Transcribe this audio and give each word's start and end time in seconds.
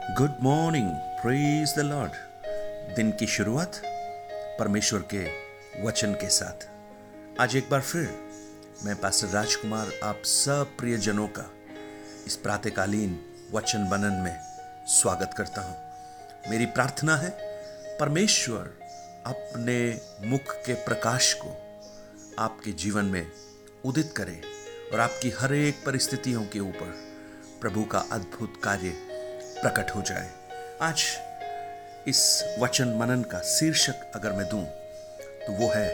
Good 0.00 0.36
morning 0.42 0.90
praise 1.22 1.74
the 1.76 1.78
lord 1.78 2.12
दिन 2.96 3.10
की 3.12 3.26
शुरुआत 3.26 3.80
परमेश्वर 4.58 5.00
के 5.14 5.24
वचन 5.84 6.12
के 6.12 6.28
साथ। 6.28 6.66
आज 7.40 7.56
एक 7.56 7.68
बार 7.70 7.80
फिर 7.80 8.08
मैं 8.84 8.94
पास्टर 8.96 9.28
राजकुमार, 9.28 9.90
आप 10.02 10.22
सब 10.24 10.70
प्रियजनों 10.78 11.28
का 11.28 11.44
इस 12.26 12.36
प्रातकालीन 12.36 13.18
वचन 13.52 13.88
बनन 13.90 14.20
में 14.24 14.36
स्वागत 14.86 15.34
करता 15.36 15.62
हूँ। 15.62 16.50
मेरी 16.50 16.66
प्रार्थना 16.66 17.16
है, 17.16 17.30
परमेश्वर 18.00 18.72
अपने 19.26 20.00
मुख 20.26 20.54
के 20.66 20.74
प्रकाश 20.74 21.32
को 21.34 21.50
आपके 22.38 22.72
जीवन 22.72 23.04
में 23.04 23.26
उदित 23.84 24.14
करे 24.16 24.40
और 24.92 25.00
आपकी 25.00 25.30
हर 25.30 25.54
एक 25.54 25.84
परिस्थितियों 25.86 26.44
के 26.44 26.60
ऊपर 26.60 26.98
प्रभु 27.60 27.84
का 27.84 27.98
अद्भुत 28.12 28.60
कार्य 28.64 29.09
प्रकट 29.62 29.90
हो 29.90 30.02
जाए। 30.02 30.30
आज 30.82 31.02
इस 32.08 32.20
वचन 32.58 32.88
मनन 32.88 33.22
का 33.22 33.40
शीर्षक 33.40 34.12
अगर 34.14 34.32
मैं 34.32 34.48
दूँ 34.48 34.64
तो 35.40 35.52
वो 35.52 35.68
है 35.68 35.88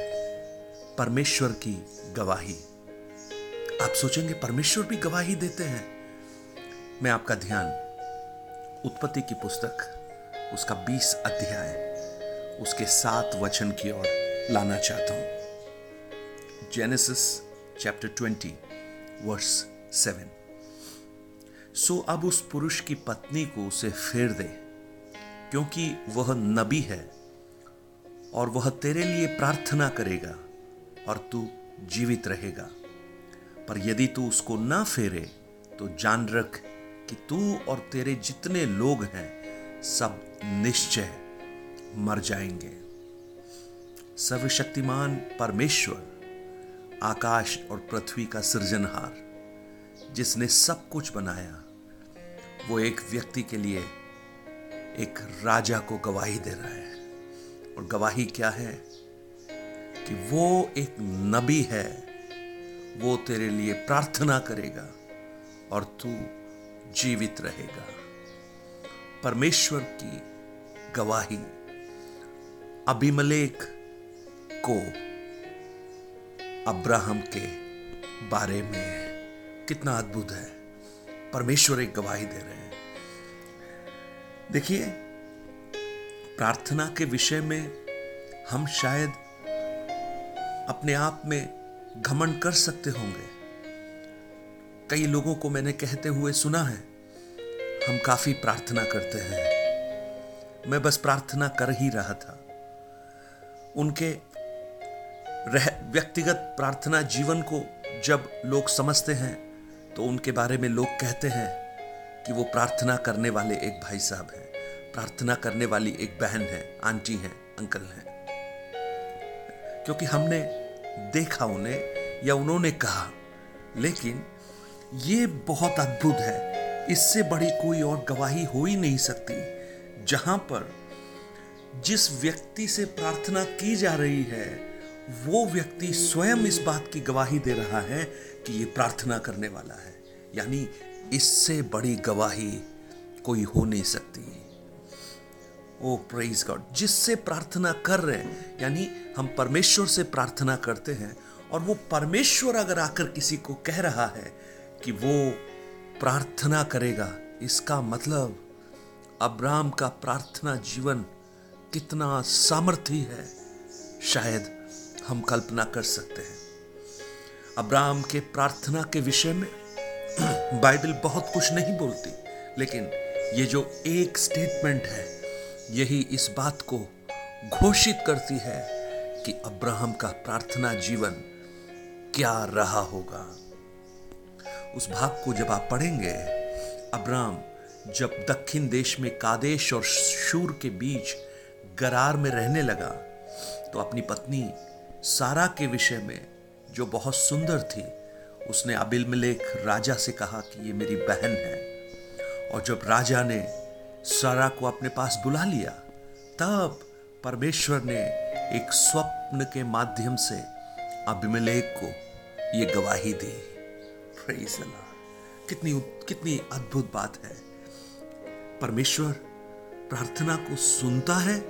परमेश्वर 0.99 1.53
की 1.65 1.75
गवाही। 2.17 2.55
आप 3.83 3.93
सोचेंगे, 3.93 4.35
परमेश्वर 4.35 4.85
भी 4.85 4.97
गवाही 4.97 5.35
देते 5.35 5.65
हैं। 5.65 5.85
मैं 7.03 7.11
आपका 7.11 7.35
ध्यान, 7.35 7.67
उत्पत्ति 8.85 9.21
की 9.21 9.35
पुस्तक, 9.35 9.85
उसका 10.55 10.75
बीस 10.75 11.15
अध्याय, 11.27 11.75
उसके 12.61 12.85
सात 12.85 13.31
वचन 13.35 13.71
की 13.71 13.91
ओर 13.91 14.07
लाना 14.51 14.79
चाहता 14.79 15.15
हूँ। 15.15 16.71
Genesis 16.73 17.29
chapter 17.81 18.09
twenty 18.09 18.55
verse 19.23 19.67
seven 19.93 20.31
so 21.77 21.99
अब 21.99 22.25
उस 22.25 22.41
पुरुष 22.49 22.81
की 22.81 22.95
पत्नी 22.95 23.45
को 23.47 23.67
उसे 23.69 23.91
फेर 23.91 24.33
दे, 24.33 24.45
क्योंकि 25.51 26.05
वह 26.09 26.35
नबी 26.35 26.81
है 26.81 27.11
और 28.35 28.49
वह 28.49 28.71
तेरे 28.71 29.05
लिए 29.05 29.27
प्रार्थना 29.27 29.89
करेगा 29.89 30.39
और 31.09 31.29
तू 31.33 31.49
जीवित 31.81 32.29
रहेगा। 32.29 32.69
पर 33.69 33.79
यदि 33.79 34.07
तू 34.07 34.29
उसको 34.29 34.57
ना 34.57 34.85
फेरे 34.85 35.31
तो 35.79 35.89
जान 35.89 36.29
रख 36.29 36.61
कि 37.09 37.17
तू 37.29 37.57
और 37.57 37.79
तेरे 37.93 38.15
जितने 38.15 38.67
लोग 38.67 39.05
हैं, 39.05 39.83
सब 39.83 40.39
निश्चय 40.45 41.11
मर 41.97 42.21
जाएँगे। 42.21 42.73
सर्वशक्तिमान 44.17 45.17
परमेश्वर, 45.17 46.03
आकाश 47.03 47.59
और 47.71 47.79
पृथ्वी 47.79 48.25
का 48.25 48.41
सृजनहार, 48.41 49.15
जिसने 50.13 50.47
सब 50.47 50.89
कुछ 50.89 51.13
बनाया 51.13 51.63
वो 52.69 52.81
एक 52.81 53.01
व्यक्ति 53.11 53.43
के 53.43 53.57
लिए 53.57 53.81
एक 54.97 55.15
राजा 55.45 55.79
को 55.79 55.99
गवाही 55.99 56.39
दे 56.39 56.51
रहा 56.51 56.69
है। 56.69 56.95
और 57.75 57.87
गवाही 57.87 58.25
क्या 58.25 58.51
है? 58.51 58.85
कि 60.05 60.15
वो 60.15 60.71
एक 60.79 60.97
नबी 61.01 61.63
है। 61.63 62.07
वो 62.99 63.17
तेरे 63.17 63.49
लिए 63.49 63.73
प्रार्थना 63.73 64.39
करेगा 64.39 64.95
और 65.73 65.85
तू 65.85 66.17
जीवित 66.93 67.41
रहेगा। 67.41 67.85
परमेश्वर 69.25 69.81
की 69.81 70.23
गवाही 70.93 71.37
अभिमलेख 72.89 73.59
को 74.67 74.79
अब्राहम 76.71 77.21
के 77.21 77.47
बारे 78.29 78.63
में 78.63 79.07
कितना 79.69 79.99
अद्भुत 79.99 80.31
है। 80.31 80.56
परमेश्वर 81.37 81.81
एक 81.81 81.95
गवाही 81.95 82.27
दे 82.27 82.37
रहे 82.37 82.55
हैं। 82.55 82.73
देखिए, 84.53 84.87
प्रार्थना 86.37 86.95
के 86.99 87.05
विषय 87.05 87.41
में 87.41 87.87
हम 88.51 88.67
शायद 88.67 89.11
अपने 90.69 90.95
आप 90.95 91.23
में 91.27 91.49
घमंड 91.97 92.43
कर 92.43 92.53
सकते 92.53 92.91
होंगे। 92.91 93.27
कई 94.91 95.07
लोगों 95.07 95.35
को 95.35 95.51
मैंने 95.51 95.73
कहते 95.73 96.09
हुए 96.09 96.33
सुना 96.33 96.63
है, 96.63 96.77
हम 97.89 97.99
काफ़ी 98.07 98.33
प्रार्थना 98.33 98.85
करते 98.85 99.19
हैं। 99.19 99.43
मैं 100.71 100.83
बस 100.83 100.97
प्रार्थना 100.97 101.49
कर 101.49 101.71
ही 101.71 101.89
रहा 101.89 102.15
था। 102.15 102.41
उनके 103.77 104.19
रह, 105.51 105.81
व्यक्तिगत 105.83 106.55
प्रार्थना 106.57 107.03
जीवन 107.03 107.43
को 107.43 107.67
जब 108.05 108.31
लोग 108.45 108.69
समझते 108.69 109.13
हैं 109.13 109.46
तो 109.97 110.05
उनके 110.05 110.33
बारे 110.33 110.59
में 110.59 110.69
लोग 110.69 110.87
कहते 110.87 111.29
हैं 111.29 111.77
कि 112.25 112.33
वो 112.33 112.45
प्रार्थना 112.45 112.97
करने 112.97 113.31
वाले 113.31 113.55
एक 113.55 113.81
भाई 113.81 113.99
साहब 113.99 114.29
हैं। 114.37 114.45
प्रार्थना 114.93 115.35
करने 115.35 115.67
वाली 115.67 115.97
एक 116.01 116.19
बहन 116.21 116.41
है, 116.41 116.79
आंटी 116.85 117.15
हैं, 117.17 117.57
अंकल 117.59 117.81
हैं। 117.81 118.27
क्योंकि 119.85 120.05
हमने 120.05 120.41
देखा 120.99 121.45
उन्हें 121.45 121.81
या 122.25 122.35
उन्होंने 122.35 122.71
कहा। 122.71 123.11
लेकिन 123.77 124.25
ये 124.95 125.27
बहुत 125.27 125.75
अद्भुत 125.79 126.15
है। 126.15 126.57
इससे 126.91 127.23
बड़ी 127.23 127.51
कोई 127.51 127.83
और 127.83 128.05
गवाही 128.09 128.45
हो 128.45 128.65
ही 128.65 128.77
नहीं 128.77 128.97
सकती, 128.97 129.35
जहाँ 130.05 130.39
पर 130.39 130.73
जिस 131.77 132.13
व्यक्ति 132.13 132.69
से 132.69 132.85
प्रार्थना 132.85 133.45
की 133.45 133.77
जा 133.77 133.95
रही 133.95 134.23
है, 134.23 134.61
वो 135.25 135.47
व्यक्ति 135.47 135.93
स्वयं 135.93 136.37
इस 136.37 136.59
बात 136.59 136.91
की 136.93 137.01
गवाही 137.01 137.39
दे 137.39 137.53
रहा 137.53 137.81
है 137.81 138.36
कि 138.47 138.53
ये 138.53 138.65
प्रार्थना 138.65 139.19
करने 139.19 139.49
वाला 139.49 139.75
है। 139.75 139.95
यानी 140.35 140.69
इससे 141.13 141.63
बड़ी 141.63 141.95
गवाही 141.97 142.51
कोई 143.25 143.43
हो 143.43 143.65
नहीं 143.65 143.83
सकती। 143.83 144.21
ओ 145.83 145.97
प्रेज 145.97 146.45
गॉड 146.47 146.63
जिससे 146.73 147.15
प्रार्थना 147.15 147.73
कर 147.73 148.01
रहे 148.01 148.19
हैं, 148.19 148.63
यानी 148.63 148.89
हम 149.17 149.27
परमेश्वर 149.39 149.87
से 149.87 150.03
प्रार्थना 150.03 150.57
करते 150.57 150.93
हैं, 150.93 151.17
और 151.53 151.61
वो 151.61 151.75
परमेश्वर 151.75 152.57
अगर 152.57 152.79
आकर 152.79 153.05
किसी 153.05 153.37
को 153.37 153.55
कह 153.55 153.81
रहा 153.81 154.07
है 154.07 154.33
कि 154.85 154.93
वो 154.93 155.31
प्रार्थना 156.01 156.63
करेगा, 156.63 157.13
इसका 157.43 157.81
मतलब 157.81 158.43
अब्राम 159.23 159.71
का 159.71 159.89
प्रार्थना 159.89 160.57
जीवन 160.57 161.05
कितना 161.73 162.21
सामर्थ्य 162.23 162.95
है, 162.95 163.29
शायद 164.03 164.69
हम 165.09 165.21
कल्पना 165.21 165.65
कर 165.65 165.83
सकते 165.83 166.23
हैं। 166.23 166.36
अब्राहम 167.59 168.03
के 168.03 168.21
प्रार्थना 168.21 168.83
के 168.83 169.01
विषय 169.01 169.33
में 169.33 169.49
बाइबल 170.61 170.93
बहुत 170.93 171.31
कुछ 171.35 171.53
नहीं 171.53 171.79
बोलती, 171.79 172.11
लेकिन 172.59 172.85
ये 173.39 173.47
जो 173.47 173.83
एक 173.87 174.19
स्टेटमेंट 174.19 174.83
है, 174.83 175.23
यही 175.71 176.01
इस 176.11 176.31
बात 176.37 176.63
को 176.63 176.79
घोषित 177.49 178.05
करती 178.07 178.39
है 178.39 178.61
कि 179.23 179.33
अब्राहम 179.33 179.93
का 179.93 180.09
प्रार्थना 180.09 180.75
जीवन 180.75 181.11
क्या 182.15 182.45
रहा 182.45 182.81
होगा। 182.81 183.37
उस 184.77 184.91
भाग 184.91 185.23
को 185.25 185.33
जब 185.33 185.51
आप 185.51 185.69
पढ़ेंगे, 185.71 186.13
अब्राहम 186.95 187.43
जब 187.97 188.27
दक्षिण 188.31 188.69
देश 188.69 189.01
में 189.01 189.19
कादेश 189.19 189.73
और 189.73 189.83
शूर 189.83 190.59
के 190.63 190.71
बीच 190.71 191.17
गरार 191.81 192.17
में 192.17 192.31
रहने 192.31 192.63
लगा 192.63 192.91
तो 193.73 193.79
अपनी 193.79 194.01
पत्नी 194.01 194.51
सारा 195.03 195.47
के 195.47 195.67
विषय 195.67 195.99
में 195.99 196.36
जो 196.71 196.87
बहुत 196.87 197.15
सुंदर 197.15 197.63
थी, 197.63 197.85
उसने 198.51 198.75
अबिलमलेख 198.75 199.63
राजा 199.67 199.95
से 199.95 200.13
कहा 200.13 200.41
कि 200.41 200.67
ये 200.67 200.73
मेरी 200.73 200.97
बहन 200.97 201.31
है। 201.31 201.89
और 202.51 202.63
जब 202.63 202.81
राजा 202.85 203.23
ने 203.23 203.47
सारा 204.05 204.49
को 204.49 204.67
अपने 204.67 204.89
पास 204.89 205.21
बुला 205.25 205.45
लिया, 205.45 205.71
तब 206.39 206.81
परमेश्वर 207.25 207.83
ने 207.83 208.07
एक 208.57 208.67
स्वप्न 208.73 209.45
के 209.45 209.63
माध्यम 209.63 210.17
से 210.17 210.39
अभिमलेख 211.09 211.75
को 211.77 211.87
ये 212.59 212.67
गवाही 212.67 213.13
दी। 213.13 213.57
कितनी 215.49 215.73
कितनी 216.09 216.43
अद्भुत 216.53 216.93
बात 216.95 217.25
है। 217.25 217.37
परमेश्वर 218.59 219.13
प्रार्थना 219.91 220.37
को 220.37 220.57
सुनता 220.57 221.15
है, 221.15 221.41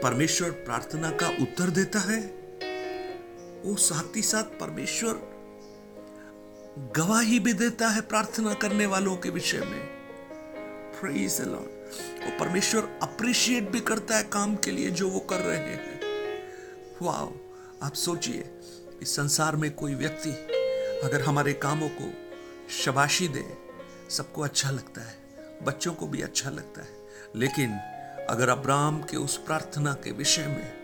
परमेश्वर 0.00 0.50
प्रार्थना 0.50 1.10
का 1.10 1.28
उत्तर 1.28 1.70
देता 1.70 1.98
है 1.98 2.39
वो 3.64 3.76
साथ 3.76 4.16
ही 4.16 4.22
साथ 4.22 4.42
परमेश्वर 4.42 5.40
गवाही 6.96 7.40
भी 7.40 7.52
देता 7.52 7.88
है 7.88 8.00
प्रार्थना 8.00 8.54
करने 8.54 8.86
वालों 8.86 9.16
के 9.16 9.30
विषय 9.30 9.60
में। 9.60 10.00
वो 12.24 12.38
परमेश्वर 12.40 12.98
अप्रिशिएट 13.02 13.70
भी 13.70 13.80
करता 13.80 14.16
है 14.16 14.24
काम 14.24 14.56
के 14.56 14.70
लिए 14.70 14.90
जो 14.90 15.08
वो 15.08 15.20
कर 15.20 15.40
रहे 15.40 15.58
हैं। 15.58 16.00
वाओ 17.02 17.32
आप 17.82 17.94
सोचिए, 17.94 18.50
इस 19.02 19.16
संसार 19.16 19.56
में 19.56 19.74
कोई 19.74 19.94
व्यक्ति 19.94 20.30
अगर 21.06 21.20
हमारे 21.20 21.52
कामों 21.52 21.88
को 21.88 22.12
शबाशी 22.84 23.28
दे, 23.28 23.58
सबको 24.10 24.42
अच्छा 24.42 24.70
लगता 24.70 25.00
है, 25.00 25.16
बच्चों 25.62 25.94
को 25.94 26.06
भी 26.06 26.22
अच्छा 26.22 26.50
लगता 26.50 26.82
है। 26.82 26.88
लेकिन 27.36 27.72
अगर 28.30 28.48
अब्राम 28.48 29.02
के 29.02 29.16
उस 29.16 29.36
प्रार्थना 29.36 29.92
के 29.94 30.12
विषय 30.12 30.46
में 30.46 30.80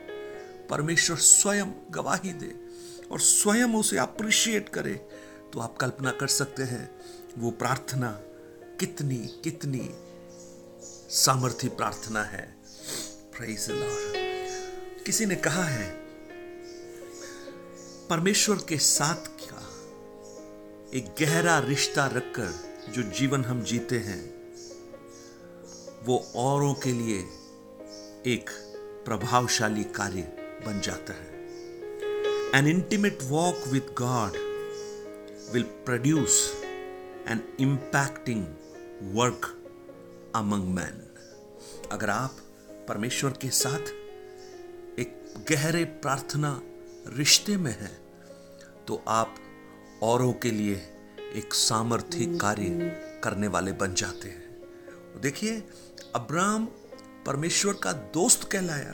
परमेश्वर 0.70 1.16
स्वयं 1.16 1.66
गवाही 1.90 2.32
दे 2.32 2.65
और 3.12 3.20
स्वयं 3.20 3.74
उसे 3.74 3.98
अप्रिशिएट 3.98 4.68
करे 4.68 4.94
तो 5.52 5.60
आप 5.60 5.76
कल्पना 5.76 6.10
कर 6.10 6.26
सकते 6.26 6.62
हैं, 6.62 6.90
वो 7.38 7.50
प्रार्थना 7.50 8.10
कितनी 8.80 9.16
कितनी 9.44 9.90
सामर्थी 11.10 11.68
प्रार्थना 11.68 12.22
है। 12.22 12.56
किसी 15.06 15.26
ने 15.26 15.36
कहा 15.36 15.64
है, 15.64 15.90
परमेश्वर 18.10 18.56
के 18.68 18.78
साथ 18.78 19.28
का 19.42 19.62
एक 20.94 21.14
गहरा 21.20 21.58
रिश्ता 21.58 22.06
रखकर 22.06 22.50
जो 22.88 23.02
जीवन 23.10 23.44
हम 23.44 23.62
जीते 23.62 23.98
हैं, 23.98 24.22
वो 26.06 26.18
औरों 26.36 26.74
के 26.74 26.92
लिए 26.92 27.18
एक 28.32 28.50
प्रभावशाली 29.04 29.84
कार्य 29.84 30.22
बन 30.66 30.80
जाता 30.80 31.12
है? 31.12 31.35
An 32.54 32.66
intimate 32.66 33.18
walk 33.22 33.56
with 33.68 33.80
God 33.80 34.36
will 35.52 35.62
produce 35.62 36.52
an 37.28 37.40
impacting 37.60 38.46
work 39.16 39.46
among 40.36 40.68
man 40.74 41.02
अगर 41.92 42.10
आप 42.10 42.36
परमेश्वर 42.88 43.30
के 43.30 43.50
साथ 43.50 43.80
एक 44.98 45.34
गहरे 45.50 45.84
प्रार्थना 45.84 46.62
रिश्ते 47.08 47.56
में 47.56 47.72
हैं 47.80 47.98
तो 48.88 49.02
आप 49.08 49.34
औरों 50.02 50.32
के 50.32 50.50
लिए 50.50 50.76
एक 51.34 51.54
सामर्थ्य 51.54 52.38
कार्य 52.38 52.68
करने 53.24 53.48
वाले 53.48 53.72
बन 53.72 53.94
जाते 53.94 54.28
हैं। 54.28 55.20
देखिए, 55.20 55.62
अब्राहम 56.14 56.64
परमेश्वर 57.26 57.74
का 57.74 57.92
दोस्त 57.92 58.48
कहलाया। 58.52 58.92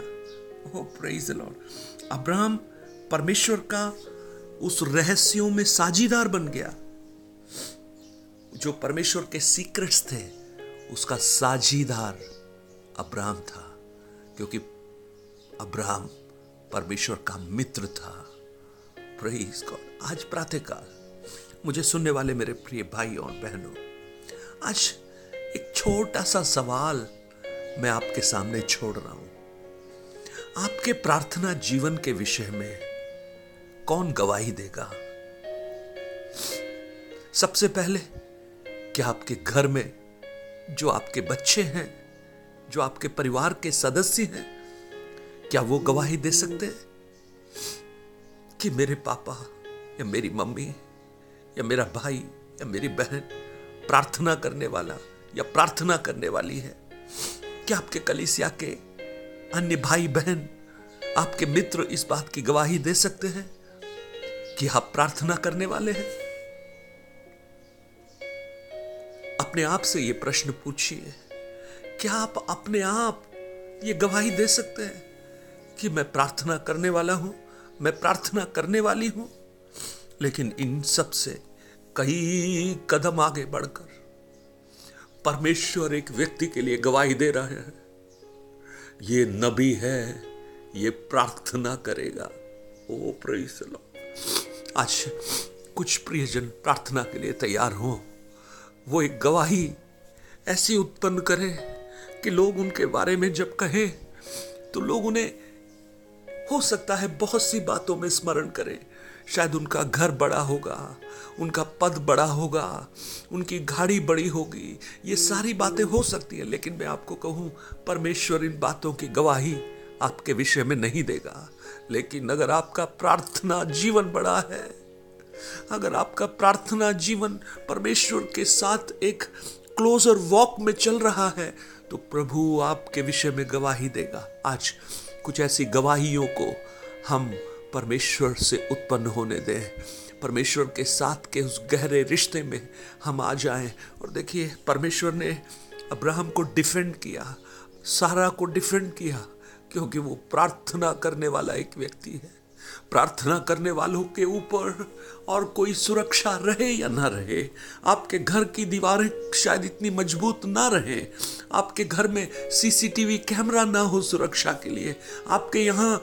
ओ 0.74 0.82
प्रेज 0.82 1.30
लॉर्ड 1.30 2.08
अब्राहम 2.12 2.56
परमेश्वर 3.12 3.56
का 3.74 3.88
उस 4.62 4.78
रहस्यों 4.82 5.50
में 5.50 5.64
साझीदार 5.64 6.28
बन 6.28 6.46
गया। 6.48 6.74
जो 8.58 8.72
परमेश्वर 8.72 9.22
के 9.32 9.40
सीक्रेट्स 9.40 10.02
थे, 10.12 10.22
उसका 10.92 11.16
साझीदार 11.16 12.18
अब्राहम 12.98 13.40
था, 13.40 13.62
क्योंकि 14.36 14.58
अब्राहम 15.60 16.08
परमेश्वर 16.72 17.16
का 17.16 17.36
मित्र 17.38 17.86
था। 17.86 18.14
प्रेज 18.96 19.64
गॉड 19.68 20.10
आज 20.10 20.24
प्रातःकाल, 20.24 20.86
मुझे 21.66 21.82
सुनने 21.82 22.10
वाले 22.10 22.34
मेरे 22.34 22.52
प्रिय 22.52 22.82
भाई 22.82 23.16
और 23.16 23.32
बहनों, 23.42 23.74
आज 24.62 24.92
एक 25.56 25.72
छोटा 25.76 26.22
सा 26.22 26.42
सवाल 26.42 27.06
मैं 27.78 27.90
आपके 27.90 28.20
सामने 28.20 28.60
छोड़ 28.60 28.96
रहा 28.96 29.12
हूँ। 29.12 29.30
आपके 30.58 30.92
प्रार्थना 30.92 31.52
जीवन 31.52 31.96
के 31.96 32.12
विषय 32.12 32.50
में 32.50 32.91
कौन 33.86 34.12
गवाही 34.12 34.52
देगा? 34.52 34.92
सबसे 37.32 37.68
पहले 37.68 37.98
क्या 38.68 39.06
आपके 39.06 39.34
घर 39.34 39.66
में 39.66 39.92
जो 40.70 40.88
आपके 40.88 41.20
बच्चे 41.20 41.62
हैं, 41.62 42.02
जो 42.70 42.80
आपके 42.80 43.08
परिवार 43.08 43.54
के 43.54 43.72
सदस्य 43.72 44.22
हैं, 44.22 44.62
क्या 45.50 45.60
वो 45.60 45.78
गवाही 45.78 46.16
दे 46.16 46.30
सकते 46.30 46.66
हैं? 46.66 46.74
कि 48.60 48.70
मेरे 48.70 48.94
पापा 48.94 49.46
या 50.00 50.04
मेरी 50.04 50.30
मम्मी 50.30 50.68
या 51.58 51.62
मेरा 51.62 51.84
भाई 51.84 52.16
या 52.60 52.64
मेरी 52.64 52.88
बहन 52.88 53.20
प्रार्थना 53.88 54.34
करने 54.34 54.66
वाला 54.66 54.94
या 55.36 55.42
प्रार्थना 55.42 55.96
करने 55.96 56.28
वाली 56.28 56.58
है? 56.58 56.76
क्या 57.66 57.78
आपके 57.78 57.98
कलिसिया 57.98 58.48
के 58.48 58.66
अन्य 59.54 59.76
भाई 59.76 60.08
बहन 60.08 60.48
आपके 61.18 61.46
मित्र 61.46 61.82
इस 61.82 62.06
बात 62.10 62.28
की 62.28 62.42
गवाही 62.42 62.78
दे 62.78 62.94
सकते 62.94 63.28
हैं? 63.28 63.61
कि 64.58 64.66
आप 64.66 64.90
प्रार्थना 64.94 65.34
करने 65.34 65.66
वाले 65.66 65.92
हैं? 65.92 66.10
अपने 69.40 69.62
आप 69.62 69.82
से 69.82 70.00
यह 70.00 70.12
प्रश्न 70.12 70.52
पूछिए, 70.52 71.14
क्या 72.00 72.12
आप 72.12 72.46
अपने 72.50 72.80
आप 72.80 73.24
ये 73.84 73.94
गवाही 73.94 74.30
दे 74.30 74.46
सकते 74.46 74.82
हैं 74.82 75.02
कि 75.80 75.88
मैं 75.88 76.12
प्रार्थना 76.12 76.56
करने 76.56 76.90
वाला 76.90 77.12
हूँ, 77.12 77.34
मैं 77.80 78.00
प्रार्थना 78.00 78.44
करने 78.44 78.80
वाली 78.80 79.08
हूँ? 79.08 79.30
लेकिन 80.22 80.52
इन 80.58 80.82
सबसे 80.82 81.30
कई 81.96 82.80
कदम 82.90 83.20
आगे 83.20 83.44
बढ़कर 83.44 83.88
परमेश्वर 85.24 85.94
एक 85.94 86.10
व्यक्ति 86.10 86.46
के 86.46 86.60
लिए 86.60 86.76
गवाही 86.76 87.14
दे 87.14 87.30
रहे 87.30 87.54
हैं। 87.54 87.82
ये 89.02 89.24
नबी 89.26 89.72
है, 89.72 90.22
ये 90.76 90.90
प्रार्थना 90.90 91.74
करेगा। 91.76 92.30
ओ 92.90 93.12
प्रेस 93.12 93.60
आज 94.76 95.04
कुछ 95.76 95.96
प्रियजन 95.96 96.46
प्रार्थना 96.64 97.02
के 97.02 97.18
लिए 97.18 97.32
तैयार 97.32 97.72
हो। 97.72 98.00
वो 98.88 99.02
एक 99.02 99.18
गवाही 99.20 99.70
ऐसी 100.48 100.76
उत्पन्न 100.76 101.18
करे 101.20 101.48
कि 102.24 102.30
लोग 102.30 102.58
उनके 102.58 102.86
बारे 102.86 103.16
में 103.16 103.32
जब 103.32 103.56
कहें 103.56 103.88
तो 104.74 104.80
लोग 104.80 105.06
उन्हें, 105.06 105.32
हो 106.50 106.60
सकता 106.60 106.96
है 106.96 107.08
बहुत 107.18 107.42
सी 107.42 107.60
बातों 107.60 107.96
में 107.96 108.08
स्मरण 108.08 108.48
करें। 108.50 108.78
शायद 109.28 109.54
उनका 109.54 109.82
घर 109.82 110.10
बड़ा 110.10 110.40
होगा, 110.40 110.96
उनका 111.40 111.62
पद 111.80 111.98
बड़ा 111.98 112.24
होगा, 112.24 112.88
उनकी 113.32 113.58
गाड़ी 113.58 114.00
बड़ी 114.00 114.28
होगी, 114.28 114.78
ये 115.04 115.16
सारी 115.16 115.54
बातें 115.54 115.84
हो 115.84 116.02
सकती 116.02 116.38
है, 116.38 116.44
लेकिन 116.44 116.74
मैं 116.74 116.86
आपको 116.86 117.14
कहूँ, 117.14 117.50
परमेश्वर 117.86 118.44
इन 118.44 118.58
बातों 118.60 118.92
की 118.92 119.08
गवाही 119.08 119.54
आपके 120.02 120.32
विषय 120.32 120.64
में 120.64 120.76
नहीं 120.76 121.02
देगा। 121.04 121.48
लेकिन 121.90 122.28
अगर 122.28 122.50
आपका 122.50 122.84
प्रार्थना 122.84 123.62
जीवन 123.64 124.10
बड़ा 124.12 124.38
है, 124.50 124.64
अगर 125.70 125.94
आपका 125.94 126.26
प्रार्थना 126.26 126.90
जीवन 126.92 127.34
परमेश्वर 127.68 128.22
के 128.34 128.44
साथ 128.44 128.92
एक 129.02 129.22
क्लोजर 129.76 130.16
वॉक 130.28 130.56
में 130.60 130.72
चल 130.72 130.98
रहा 130.98 131.28
है 131.38 131.54
तो 131.90 131.96
प्रभु 131.96 132.60
आपके 132.60 133.02
विषय 133.02 133.30
में 133.30 133.44
गवाही 133.50 133.88
देगा। 133.88 134.26
आज 134.46 134.72
कुछ 135.24 135.40
ऐसी 135.40 135.64
गवाहियों 135.64 136.26
को 136.30 136.52
हम 137.08 137.30
परमेश्वर 137.74 138.34
से 138.34 138.56
उत्पन्न 138.70 139.06
होने 139.06 139.38
दें। 139.40 139.62
परमेश्वर 140.20 140.64
के 140.66 140.84
साथ 140.84 141.30
के 141.32 141.40
उस 141.40 141.60
गहरे 141.72 142.02
रिश्ते 142.02 142.42
में 142.42 142.68
हम 143.04 143.20
आ 143.20 143.32
जाएँ। 143.34 143.72
और 144.02 144.10
देखिए, 144.10 144.50
परमेश्वर 144.66 145.12
ने 145.12 145.30
अब्राहम 145.92 146.30
को 146.30 146.42
डिफेंड 146.42 146.94
किया, 146.96 147.34
सारा 147.84 148.28
को 148.28 148.44
डिफेंड 148.44 148.92
किया 148.94 149.26
क्योंकि 149.72 149.98
वो 149.98 150.14
प्रार्थना 150.30 150.92
करने 150.92 151.28
वाला 151.28 151.54
एक 151.54 151.76
व्यक्ति 151.78 152.10
है। 152.12 152.40
प्रार्थना 152.90 153.38
करने 153.38 153.70
वालों 153.70 154.02
के 154.16 154.24
ऊपर 154.26 154.86
और 155.28 155.44
कोई 155.56 155.72
सुरक्षा 155.74 156.38
रहे 156.42 156.70
या 156.70 156.88
ना 156.88 157.06
रहे, 157.06 157.42
आपके 157.84 158.18
घर 158.18 158.44
की 158.46 158.64
दीवारें 158.64 159.10
शायद 159.34 159.64
इतनी 159.64 159.90
मज़बूत 159.90 160.44
ना 160.46 160.66
रहे, 160.68 161.00
आपके 161.52 161.84
घर 161.84 162.08
में 162.08 162.28
सीसीटीवी 162.50 163.18
कैमरा 163.18 163.64
ना 163.64 163.80
हो 163.80 164.00
सुरक्षा 164.02 164.52
के 164.52 164.70
लिए, 164.70 164.96
आपके 165.28 165.58
यहाँ 165.58 166.00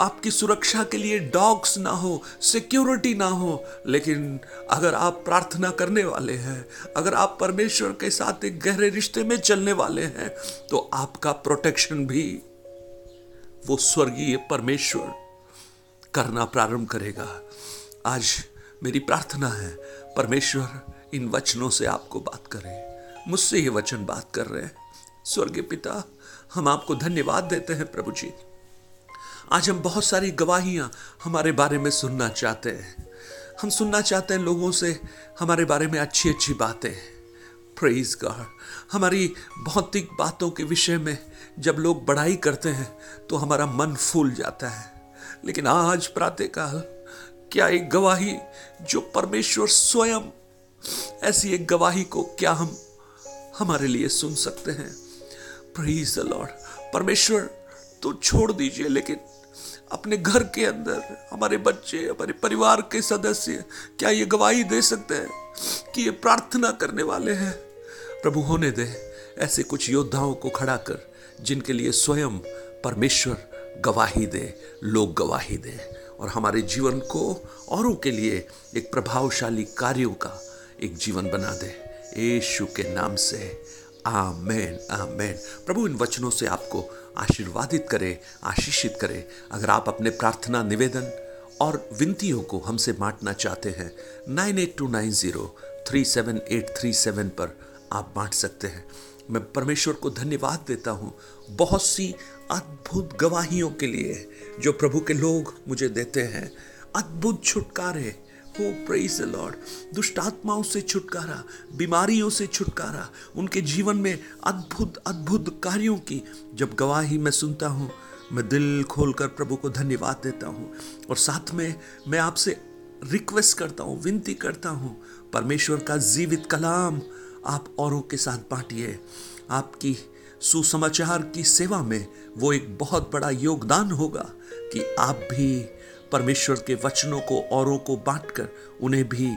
आपकी 0.00 0.30
सुरक्षा 0.30 0.82
के 0.84 0.98
लिए 0.98 1.18
डॉग्स 1.30 1.76
ना 1.78 1.90
हो, 1.90 2.22
सिक्योरिटी 2.40 3.14
ना 3.14 3.26
हो, 3.26 3.64
लेकिन 3.86 4.38
अगर 4.70 4.94
आप 4.94 5.22
प्रार्थना 5.24 5.70
करने 5.70 6.04
वाले 6.04 6.32
हैं, 6.34 6.64
अगर 6.96 7.14
आप 7.14 7.36
परमेश्वर 7.40 7.92
के 8.00 8.10
साथ 8.10 8.44
एक 8.44 8.60
गहरे 8.60 8.88
रिश्ते 8.88 9.24
में 9.24 9.36
चलने 9.36 9.72
वाले 9.72 10.02
हैं 10.02 10.28
तो 10.70 10.88
आपका 10.94 11.32
प्रोटेक्शन 11.32 12.06
भी 12.06 12.24
वो 13.66 13.76
स्वर्गीय 13.76 14.36
परमेश्वर 14.36 15.14
करना 16.14 16.44
प्रारंभ 16.44 16.88
करेगा। 16.88 17.50
आज 18.06 18.44
मेरी 18.82 18.98
प्रार्थना 18.98 19.48
है, 19.48 19.76
परमेश्वर, 20.16 20.80
इन 21.14 21.28
वचनों 21.28 21.70
से 21.70 21.86
आपको 21.86 22.20
बात 22.20 22.46
करें। 22.46 22.92
मुझसे 23.28 23.58
ये 23.58 23.68
वचन 23.68 24.06
बात 24.06 24.28
कर 24.34 24.46
रहे 24.46 24.62
हैं। 24.62 24.76
स्वर्गीय 25.24 25.62
पिता, 25.62 26.04
हम 26.54 26.68
आपको 26.68 26.94
धन्यवाद 26.94 27.44
देते 27.44 27.72
हैं 27.72 27.92
प्रभु 27.92 28.12
जी। 28.12 28.32
आज 29.52 29.70
हम 29.70 29.80
बहुत 29.80 30.04
सारी 30.04 30.30
गवाहियाँ 30.30 30.92
हमारे 31.24 31.52
बारे 31.52 31.78
में 31.78 31.90
सुनना 31.90 32.28
चाहते 32.28 32.70
हैं। 32.70 33.10
हम 33.62 33.70
सुनना 33.70 34.00
चाहते 34.00 34.34
हैं 34.34 34.40
लोगों 34.40 34.70
से 34.70 35.00
हमारे 35.40 35.64
बारे 35.64 35.86
में 35.86 36.00
अच्छी 36.00 36.28
अच्छी 36.28 36.54
बातें। 36.54 37.22
प्रेज 37.80 38.18
गॉड 38.24 38.46
हमारी 38.92 39.34
भौतिक 39.58 40.08
बातों 40.18 40.50
के 40.50 40.64
विषय 40.64 40.98
में 40.98 41.31
जब 41.58 41.76
लोग 41.78 42.04
बड़ाई 42.06 42.36
करते 42.36 42.68
हैं 42.68 43.26
तो 43.28 43.36
हमारा 43.36 43.66
मन 43.66 43.94
फूल 43.94 44.32
जाता 44.34 44.68
है। 44.68 45.14
लेकिन 45.44 45.66
आज 45.66 46.06
प्रातःकाल, 46.06 46.82
क्या 47.52 47.68
एक 47.68 47.88
गवाही 47.90 48.36
जो 48.82 49.00
परमेश्वर 49.14 49.68
स्वयं, 49.68 50.30
ऐसी 51.22 51.52
एक 51.54 51.66
गवाही 51.66 52.04
को 52.04 52.22
क्या 52.38 52.52
हम, 52.52 52.76
हमारे 53.58 53.86
लिए 53.86 54.08
सुन 54.08 54.34
सकते 54.34 54.70
हैं? 54.70 54.90
प्रीज 55.76 56.18
द 56.18 56.22
लॉर्ड 56.22 56.50
परमेश्वर 56.94 57.40
तो 58.02 58.12
छोड़ 58.12 58.52
दीजिए, 58.52 58.88
लेकिन 58.88 59.20
अपने 59.92 60.16
घर 60.16 60.42
के 60.44 60.64
अंदर, 60.64 61.28
हमारे 61.32 61.56
बच्चे, 61.56 61.98
हमारे 61.98 62.32
परिवार 62.32 62.80
के 62.82 63.02
सदस्य, 63.02 63.64
क्या 63.98 64.10
ये 64.10 64.26
गवाही 64.26 64.64
दे 64.64 64.82
सकते 64.82 65.14
हैं 65.14 65.28
कि 65.94 66.02
ये 66.02 66.10
प्रार्थना 66.10 66.70
करने 66.70 67.02
वाले 67.02 67.32
हैं? 67.32 67.52
प्रभु 68.22 68.40
होने 68.40 68.70
दे, 68.70 68.92
ऐसे 69.38 69.62
कुछ 69.62 69.90
योद्धाओं 69.90 70.34
को 70.34 70.50
खड़ा 70.50 70.76
कर 70.76 71.11
जिनके 71.42 71.72
लिए 71.72 71.92
स्वयं 71.92 72.38
परमेश्वर 72.84 73.52
गवाही 73.80 74.26
दे, 74.26 74.54
लोग 74.84 75.14
गवाही 75.14 75.56
दे। 75.56 76.02
और 76.20 76.28
हमारे 76.28 76.62
जीवन 76.62 76.98
को 76.98 77.48
औरों 77.68 77.94
के 77.94 78.10
लिए 78.10 78.46
एक 78.76 78.92
प्रभावशाली 78.92 79.64
कार्यों 79.64 80.10
का 80.10 80.42
एक 80.82 80.96
जीवन 80.96 81.30
बना 81.30 81.52
दे। 81.52 81.92
यीशु 82.16 82.66
के 82.66 82.94
नाम 82.94 83.16
से। 83.16 83.62
आमेन 84.06 84.86
आमेन। 84.90 85.32
प्रभु, 85.66 85.86
इन 85.86 85.94
वचनों 85.94 86.30
से 86.30 86.46
आपको 86.46 86.96
आशीर्वादित 87.16 87.86
करे, 87.90 88.20
आशीषित 88.44 88.98
करे। 89.00 89.28
अगर 89.52 89.70
आप 89.70 89.88
अपने 89.88 90.10
प्रार्थना, 90.10 90.62
निवेदन 90.62 91.28
और 91.60 91.88
विनतियों 91.92 92.42
को 92.42 92.58
हमसे 92.58 92.92
बांटना 92.92 93.32
चाहते 93.32 93.70
हैं, 93.70 93.96
nine 94.28 94.58
eight 94.58 94.74
two 94.76 94.88
nine 94.88 95.10
zero 95.10 95.56
three 95.88 96.04
seven 96.04 96.40
eight 96.48 96.74
three 96.80 96.92
seven 96.92 97.28
पर 97.28 97.58
आप 97.92 98.12
बांट 98.16 98.34
सकते 98.34 98.68
हैं। 98.68 98.88
मैं 99.32 99.52
परमेश्वर 99.52 99.94
को 99.94 100.10
धन्यवाद 100.10 100.64
देता 100.68 100.90
हूँ। 100.90 101.12
बहुत 101.50 101.82
सी 101.82 102.14
अद्भुत 102.50 103.16
गवाहियों 103.20 103.70
के 103.70 103.86
लिए 103.86 104.28
जो 104.60 104.72
प्रभु 104.72 105.00
के 105.00 105.14
लोग 105.14 105.54
मुझे 105.68 105.88
देते 105.88 106.22
हैं। 106.22 106.52
अद्भुत 106.96 107.44
छुटकारे। 107.44 108.14
हो 108.58 108.86
प्रेज 108.86 109.20
द 109.20 109.24
लॉर्ड 109.24 109.54
दुष्ट 109.94 110.18
आत्माओं 110.18 110.62
से 110.62 110.80
छुटकारा, 110.80 111.44
बीमारियों 111.76 112.30
से 112.30 112.46
छुटकारा, 112.46 113.08
उनके 113.36 113.60
जीवन 113.60 113.96
में 113.96 114.18
अद्भुत 114.44 114.96
अद्भुत 114.96 115.60
कार्यों 115.64 115.96
की। 115.98 116.22
जब 116.54 116.74
गवाही 116.74 117.18
मैं 117.18 117.30
सुनता 117.30 117.68
हूँ, 117.68 117.90
मैं 118.32 118.48
दिल 118.48 118.84
खोलकर 118.84 119.26
प्रभु 119.26 119.56
को 119.56 119.70
धन्यवाद 119.70 120.20
देता 120.24 120.46
हूँ। 120.46 120.72
और 121.10 121.16
साथ 121.16 121.54
में 121.54 121.74
मैं 122.08 122.18
आपसे 122.18 122.56
रिक्वेस्ट 123.04 123.58
करता 123.58 123.84
हूँ, 123.84 124.02
विनती 124.02 124.34
करता 124.34 124.68
हूँ, 124.68 125.02
परमेश्वर 125.32 125.78
का 125.78 125.96
जीवित 125.96 126.46
कलाम 126.46 127.00
आप 127.46 127.74
औरों 127.78 128.00
के 128.00 128.16
साथ 128.16 128.38
बांटिए। 128.38 128.98
आपकी 129.50 129.96
सुसमाचार 130.40 131.22
की 131.22 131.44
सेवा 131.44 131.82
में 131.82 132.06
वो 132.36 132.52
एक 132.52 132.78
बहुत 132.78 133.10
बड़ा 133.12 133.30
योगदान 133.30 133.90
होगा 133.90 134.30
कि 134.72 134.94
आप 134.98 135.16
भी 135.16 135.66
परमेश्वर 136.12 136.56
के 136.56 136.74
वचनों 136.74 137.20
को, 137.20 137.40
औरों 137.40 137.78
को 137.78 137.96
बांटकर 137.96 138.48
उन्हें 138.80 139.08
भी 139.08 139.36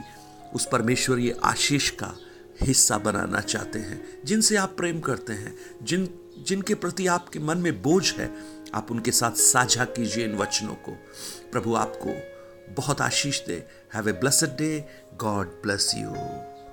उस 0.54 0.68
परमेश्वरीय 0.72 1.36
आशीष 1.44 1.90
का 1.90 2.16
हिस्सा 2.60 2.98
बनाना 2.98 3.40
चाहते 3.40 3.78
हैं। 3.78 4.22
जिनसे 4.24 4.56
आप 4.56 4.74
प्रेम 4.76 5.00
करते 5.00 5.32
हैं, 5.32 5.56
जिन, 5.82 6.18
जिनके 6.38 6.74
प्रति 6.74 7.06
आपके 7.06 7.38
मन 7.38 7.58
में 7.58 7.82
बोझ 7.82 8.12
है, 8.12 8.34
आप 8.74 8.90
उनके 8.90 9.10
साथ 9.10 9.30
साझा 9.30 9.84
कीजिए 9.84 10.24
इन 10.24 10.36
वचनों 10.36 10.74
को। 10.74 10.92
प्रभु 11.52 11.74
आपको 11.74 12.36
बहुत 12.74 13.00
आशीष 13.00 13.46
दे। 13.46 13.66
Have 13.94 14.08
a 14.08 14.12
blessed 14.12 14.56
day 14.56 14.84
God 15.16 15.46
bless 15.46 15.92
you 15.94 16.08